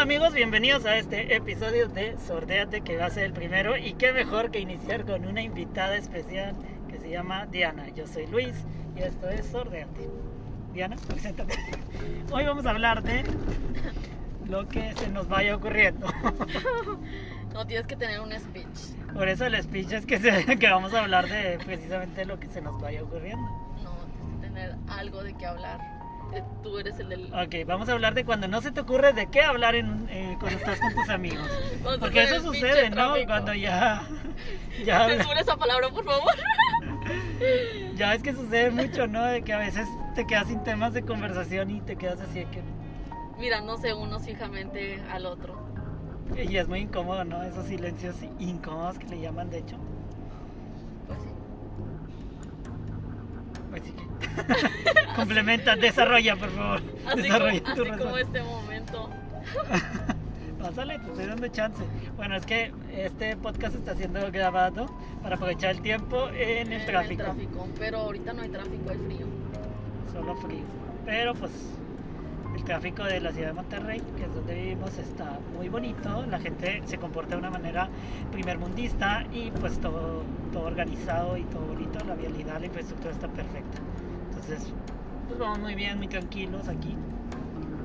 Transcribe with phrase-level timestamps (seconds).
[0.00, 3.92] Hola amigos, bienvenidos a este episodio de Sordeate que va a ser el primero y
[3.92, 6.54] qué mejor que iniciar con una invitada especial
[6.88, 7.86] que se llama Diana.
[7.90, 8.54] Yo soy Luis
[8.96, 10.08] y esto es Sordeate.
[10.72, 11.52] Diana, preséntate.
[12.32, 13.24] Hoy vamos a hablar de
[14.48, 16.06] lo que se nos vaya ocurriendo.
[17.52, 18.94] No, tienes que tener un speech.
[19.12, 22.48] Por eso el speech es que, se- que vamos a hablar de precisamente lo que
[22.48, 23.46] se nos vaya ocurriendo.
[23.82, 25.99] No, tienes que tener algo de qué hablar.
[26.62, 27.32] Tú eres el del...
[27.32, 30.36] Ok, vamos a hablar de cuando no se te ocurre de qué hablar en, eh,
[30.38, 31.48] cuando estás con tus amigos.
[32.00, 32.96] Porque eso sucede, ¿no?
[32.96, 33.26] tráfico.
[33.26, 34.02] Cuando ya...
[34.84, 36.32] Ya, Censura esa palabra, por favor.
[37.96, 39.22] ya ves que sucede mucho, ¿no?
[39.24, 42.46] De que a veces te quedas sin temas de conversación y te quedas así de
[42.46, 42.62] que...
[43.38, 45.70] Mirándose unos fijamente al otro.
[46.36, 47.42] Y es muy incómodo, ¿no?
[47.42, 49.76] Esos silencios incómodos que le llaman, de hecho.
[51.06, 51.28] Pues sí.
[53.70, 53.92] Pues que...
[55.16, 56.80] Complementa, desarrolla, por favor.
[57.06, 59.10] Así, desarrolla como, tu así como este momento.
[60.60, 61.82] Pásale, te estoy dando chance.
[62.16, 64.86] Bueno, es que este podcast está siendo grabado
[65.22, 67.22] para aprovechar el tiempo en el tráfico.
[67.22, 67.68] tráfico.
[67.78, 69.26] Pero ahorita no hay tráfico, hay frío.
[70.12, 70.64] Solo frío.
[71.06, 71.50] Pero pues
[72.60, 76.26] el tráfico de la ciudad de Monterrey, que es donde vivimos, está muy bonito.
[76.26, 77.88] La gente se comporta de una manera
[78.30, 80.22] primermundista y pues todo,
[80.52, 82.04] todo organizado y todo bonito.
[82.04, 83.78] La vialidad, la infraestructura está perfecta.
[84.28, 84.72] Entonces,
[85.26, 86.94] pues vamos muy bien, muy tranquilos aquí.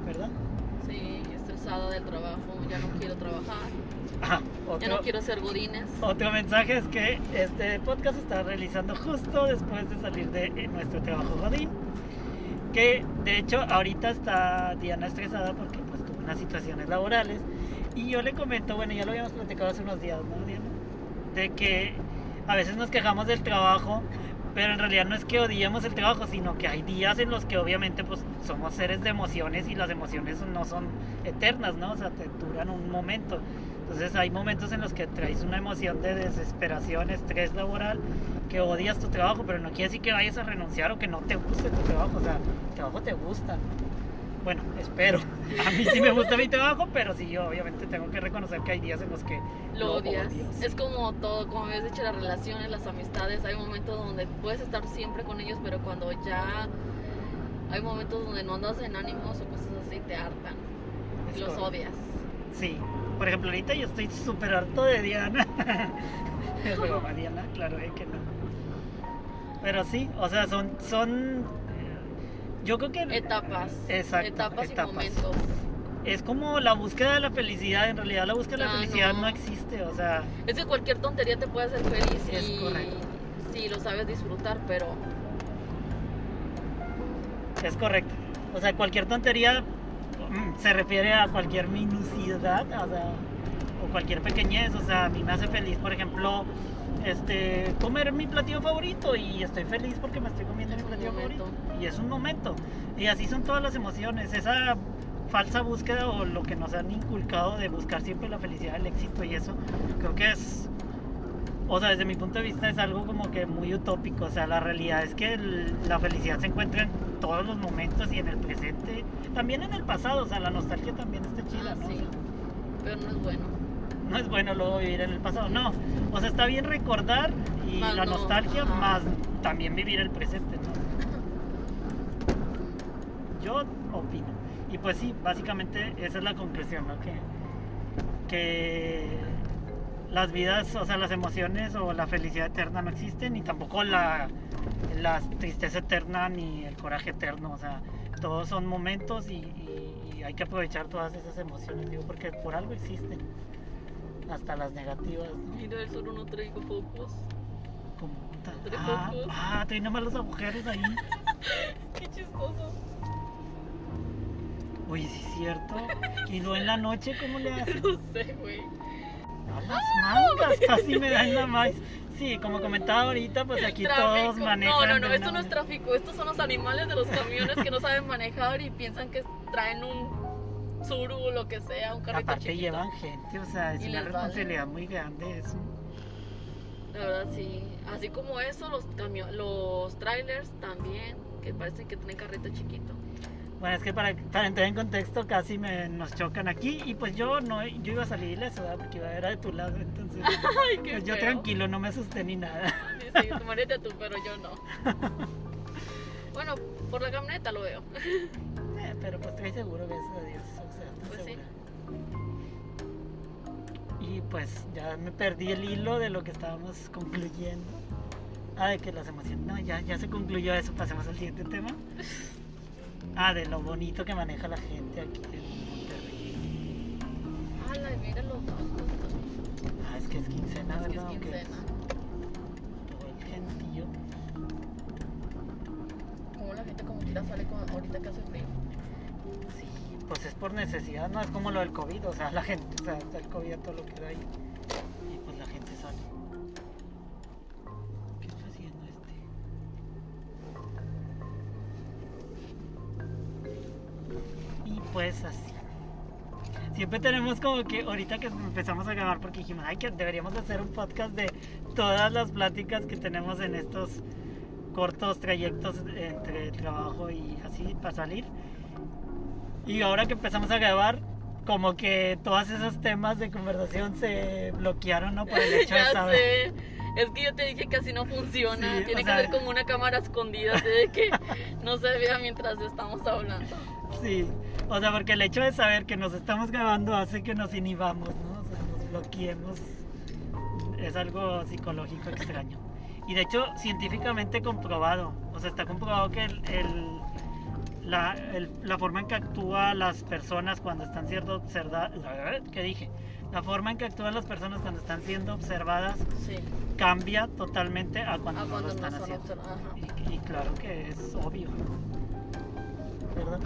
[0.06, 0.30] ¿Verdad?
[0.88, 2.60] Sí, estresada del trabajo.
[2.70, 3.70] Ya no quiero trabajar.
[4.66, 5.86] Ya otro, no quiero ser godines.
[6.02, 11.02] otro mensaje es que este podcast se está realizando justo después de salir de nuestro
[11.02, 11.70] trabajo Godín.
[12.76, 17.40] Que de hecho ahorita está Diana estresada porque pues tuvo unas situaciones laborales.
[17.96, 20.66] Y yo le comento, bueno, ya lo habíamos platicado hace unos días, ¿no, Diana?
[21.36, 21.94] De que
[22.46, 24.04] a veces nos quejamos del trabajo,
[24.54, 27.46] pero en realidad no es que odiemos el trabajo, sino que hay días en los
[27.46, 30.90] que obviamente pues somos seres de emociones y las emociones no son
[31.24, 31.94] eternas, ¿no?
[31.94, 33.40] O sea, te duran un momento.
[33.86, 38.00] Entonces hay momentos en los que traes una emoción de desesperación, estrés laboral,
[38.50, 41.20] que odias tu trabajo, pero no quiere decir que vayas a renunciar o que no
[41.20, 42.18] te guste tu trabajo.
[42.18, 42.38] O sea,
[42.70, 43.64] el trabajo te gusta, ¿no?
[44.44, 45.20] Bueno, espero.
[45.66, 48.72] A mí sí me gusta mi trabajo, pero sí yo obviamente tengo que reconocer que
[48.72, 49.40] hay días en los que
[49.76, 50.34] Lo odias.
[50.62, 53.46] Es como todo, como habías dicho, las relaciones, las amistades.
[53.46, 56.68] Hay momentos donde puedes estar siempre con ellos, pero cuando ya
[57.72, 60.56] hay momentos donde no andas en ánimos o cosas así, te hartan.
[61.32, 61.66] Es Y los correcto.
[61.68, 61.94] odias.
[62.60, 62.78] Sí,
[63.18, 65.46] por ejemplo, ahorita yo estoy súper harto de Diana.
[66.66, 68.14] es broma, Diana, claro eh, que no.
[69.62, 71.44] Pero sí, o sea, son, son,
[72.64, 73.72] yo creo que Etapas.
[73.90, 74.92] Exacto, etapas, etapas.
[74.92, 75.36] y momentos.
[76.06, 77.90] es como la búsqueda de la felicidad.
[77.90, 79.22] En realidad, la búsqueda de la Ah, felicidad no.
[79.22, 82.96] no existe, o sea, Es que cualquier tontería te puede hacer feliz Es y correcto.
[83.54, 84.86] si lo sabes disfrutar, pero
[87.64, 88.14] es correcto.
[88.54, 89.64] O sea, cualquier tontería
[90.60, 93.12] se refiere a cualquier minucidad, o sea,
[93.84, 94.74] o cualquier pequeñez.
[94.76, 96.46] O sea, a mí me hace feliz, por ejemplo,
[97.06, 101.14] este, comer mi platillo favorito y estoy feliz porque me estoy comiendo mi Es platillo
[101.14, 101.46] favorito.
[101.80, 102.56] Y es un momento.
[102.98, 104.34] Y así son todas las emociones.
[104.34, 104.76] Esa
[105.30, 109.24] falsa búsqueda o lo que nos han inculcado de buscar siempre la felicidad, el éxito
[109.24, 109.54] y eso,
[110.00, 110.70] creo que es
[111.68, 114.26] o sea, desde mi punto de vista es algo como que muy utópico.
[114.26, 116.90] O sea, la realidad es que el- la felicidad se encuentra en
[117.20, 119.04] todos los momentos y en el presente.
[119.34, 120.24] También en el pasado.
[120.24, 121.86] O sea, la nostalgia también está chida, Ah, ¿no?
[121.86, 121.98] O sí.
[122.84, 123.40] pero no es bueno.
[124.10, 125.50] no es bueno luego vivir en el pasado.
[125.50, 125.72] No.
[126.12, 127.32] O sea, está bien recordar
[127.68, 128.76] y Más la no, nostalgia, ajá.
[128.76, 129.02] más
[129.42, 130.70] también vivir el presente, ¿no?
[133.44, 134.28] Yo opino.
[134.72, 137.00] Y pues sí, básicamente esa es la conclusión, ¿no?
[137.00, 137.14] Que,
[138.28, 139.18] que
[140.16, 144.30] las vidas, o sea, las emociones o la felicidad eterna no existen, ni tampoco la,
[144.96, 147.52] la tristeza eterna ni el coraje eterno.
[147.52, 147.82] O sea,
[148.22, 152.56] todos son momentos y, y- y hay que aprovechar todas esas emociones, digo, porque por
[152.56, 153.20] algo existen.
[154.32, 155.54] Hasta las negativas, ¿no?
[155.56, 157.12] Mira, el sur no traigo focos.
[157.98, 158.54] Puta.
[158.64, 160.82] Tres Ah, ah, trae nomás los agujeros ahí.
[162.00, 162.74] Qué chistoso.
[164.90, 165.76] Oye, sí es cierto.
[166.30, 167.82] Y luego en la noche, ¿cómo le hacen?
[167.84, 168.62] No sé, güey.
[169.68, 171.72] Las mangas, casi me dan la más.
[172.18, 173.96] Sí, como comentaba ahorita, pues aquí todos
[174.36, 174.46] Tráfico.
[174.46, 174.88] manejan.
[174.90, 175.94] No, no, no, esto no es tráfico.
[175.96, 179.84] Estos son los animales de los camiones que no saben manejar y piensan que traen
[179.84, 180.26] un
[180.88, 182.62] suru o lo que sea, un carrito Aparte chiquito.
[182.62, 184.14] llevan gente, o sea, es Y una les vale.
[184.14, 185.58] responsabilidad muy grande eso.
[186.94, 187.64] La verdad, sí.
[187.94, 188.86] Así como eso, los
[189.34, 192.94] los trailers también, que parecen que tienen carrito chiquito.
[193.66, 197.16] Bueno, es que para, para entrar en contexto casi me, nos chocan aquí y pues
[197.16, 198.78] yo no yo iba a salir ileso, ¿verdad?
[198.78, 200.24] porque iba era de tu lado, entonces
[200.70, 201.24] Ay, qué pues yo feo.
[201.24, 202.70] tranquilo, no me asusté ni nada.
[203.00, 203.30] Sí, sí,
[203.82, 204.52] tú pero yo no.
[206.34, 206.54] Bueno,
[206.92, 207.82] por la camioneta lo veo.
[208.78, 210.44] Eh, pero pues estoy seguro, gracias a Dios.
[210.58, 211.36] O sea, Pues sí.
[214.00, 217.72] Y pues ya me perdí el hilo de lo que estábamos concluyendo.
[218.58, 219.40] Ah, de que las emociones.
[219.40, 220.72] No, ya, ya se concluyó eso.
[220.74, 221.70] Pasemos al siguiente tema.
[223.16, 227.00] Ah, de lo bonito que maneja la gente aquí en Monterrey.
[227.72, 228.56] Ala, mira los dos.
[229.90, 231.10] Ah, es que es quincena, Es que es ¿verdad?
[231.10, 231.58] ¿O qué quincena.
[232.90, 233.86] Todo el gentío.
[236.38, 238.44] Como la gente como quiera sale con, ahorita que hace frío.
[239.60, 239.68] Sí,
[240.08, 242.86] pues es por necesidad, no es como lo del COVID, o sea, la gente, o
[242.86, 244.18] sea, está el COVID a todo lo que da ahí.
[254.96, 255.52] Pues así.
[256.74, 260.62] Siempre tenemos como que ahorita que empezamos a grabar porque dijimos, ay, que deberíamos hacer
[260.62, 261.30] un podcast de
[261.76, 263.90] todas las pláticas que tenemos en estos
[264.74, 268.24] cortos trayectos entre trabajo y así para salir.
[269.68, 271.00] Y ahora que empezamos a grabar,
[271.46, 275.26] como que todos esos temas de conversación se bloquearon, ¿no?
[275.26, 276.16] Por el hecho de saber.
[276.18, 276.54] sé.
[277.02, 278.78] Es que yo te dije que así no funciona.
[278.80, 281.10] Sí, Tiene que sea- ser como una cámara escondida, así de que
[281.62, 283.54] no se vea mientras estamos hablando.
[284.02, 284.28] Sí.
[284.70, 288.10] O sea, porque el hecho de saber que nos estamos grabando hace que nos inhibamos,
[288.10, 288.42] ¿no?
[288.42, 289.60] O sea, nos bloqueemos.
[290.80, 292.58] Es algo psicológico extraño.
[293.08, 295.14] Y de hecho, científicamente comprobado.
[295.34, 297.00] O sea, está comprobado que el, el-
[297.84, 301.92] la, el- la forma en que actúan las personas cuando están siendo observadas.
[302.52, 302.90] ¿Qué dije?
[303.32, 305.96] La forma en que actúan las personas cuando están siendo observadas
[306.26, 306.36] Sí.
[306.78, 309.36] cambia totalmente a cuando, A no cuando lo están no haciendo.
[310.10, 311.48] y claro que es obvio.
[313.16, 313.40] ¿Verdad?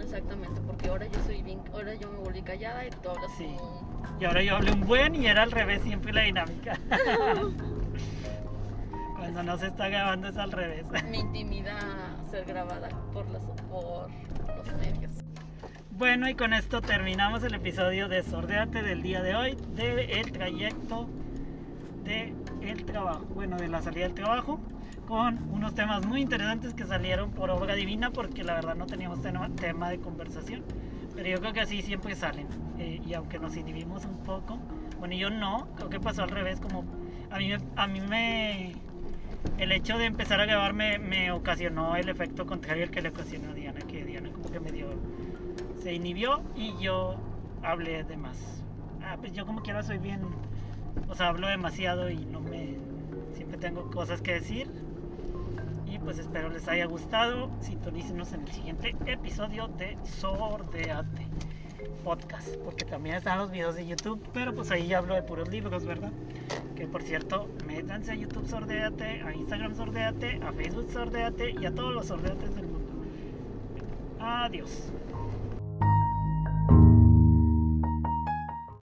[0.00, 3.54] Exactamente, porque ahora yo soy bien, ahora yo me volví callada y tú hablas Sí.
[3.56, 6.78] como Y ahora yo hablé un buen y era al revés siempre la dinámica.
[9.18, 10.84] Cuando no se está grabando es al revés.
[11.10, 11.76] me intimida
[12.30, 14.08] ser grabada por las por
[14.56, 15.12] los medios.
[15.92, 21.06] Bueno, y con esto terminamos el episodio de Sordeate del día de hoy, del trayecto
[22.04, 24.58] de el trabajo, bueno, de la salida del trabajo,
[25.10, 29.20] con unos temas muy interesantes que salieron por obra divina, porque la verdad no teníamos
[29.20, 30.62] tema, de conversación,
[31.16, 32.46] pero yo creo que así siempre salen,
[32.78, 34.60] eh, y aunque nos inhibimos un poco,
[35.00, 36.84] bueno, yo no, creo que pasó al revés, como
[37.28, 38.72] a mí, a mí me...
[39.58, 43.08] El hecho de empezar a grabar me, me ocasionó el efecto contrario al que le
[43.08, 44.90] ocasionó a Diana, que Diana como que me dio
[45.82, 47.16] se inhibió y yo
[47.62, 48.62] hablé de más.
[49.02, 50.20] Ah, pues yo como quiera soy bien,
[51.08, 52.76] o sea, hablo demasiado y no me,
[53.34, 54.70] siempre tengo cosas que decir.
[56.04, 57.50] Pues espero les haya gustado.
[57.60, 61.26] Sintonícenos en el siguiente episodio de Sordeate
[62.04, 65.84] Podcast, porque también están los videos de YouTube, pero pues ahí hablo de puros libros,
[65.84, 66.12] ¿verdad?
[66.74, 71.74] Que por cierto, métanse a YouTube Sordeate, a Instagram Sordeate, a Facebook Sordeate y a
[71.74, 73.04] todos los sordeates del mundo.
[74.18, 74.90] Adiós.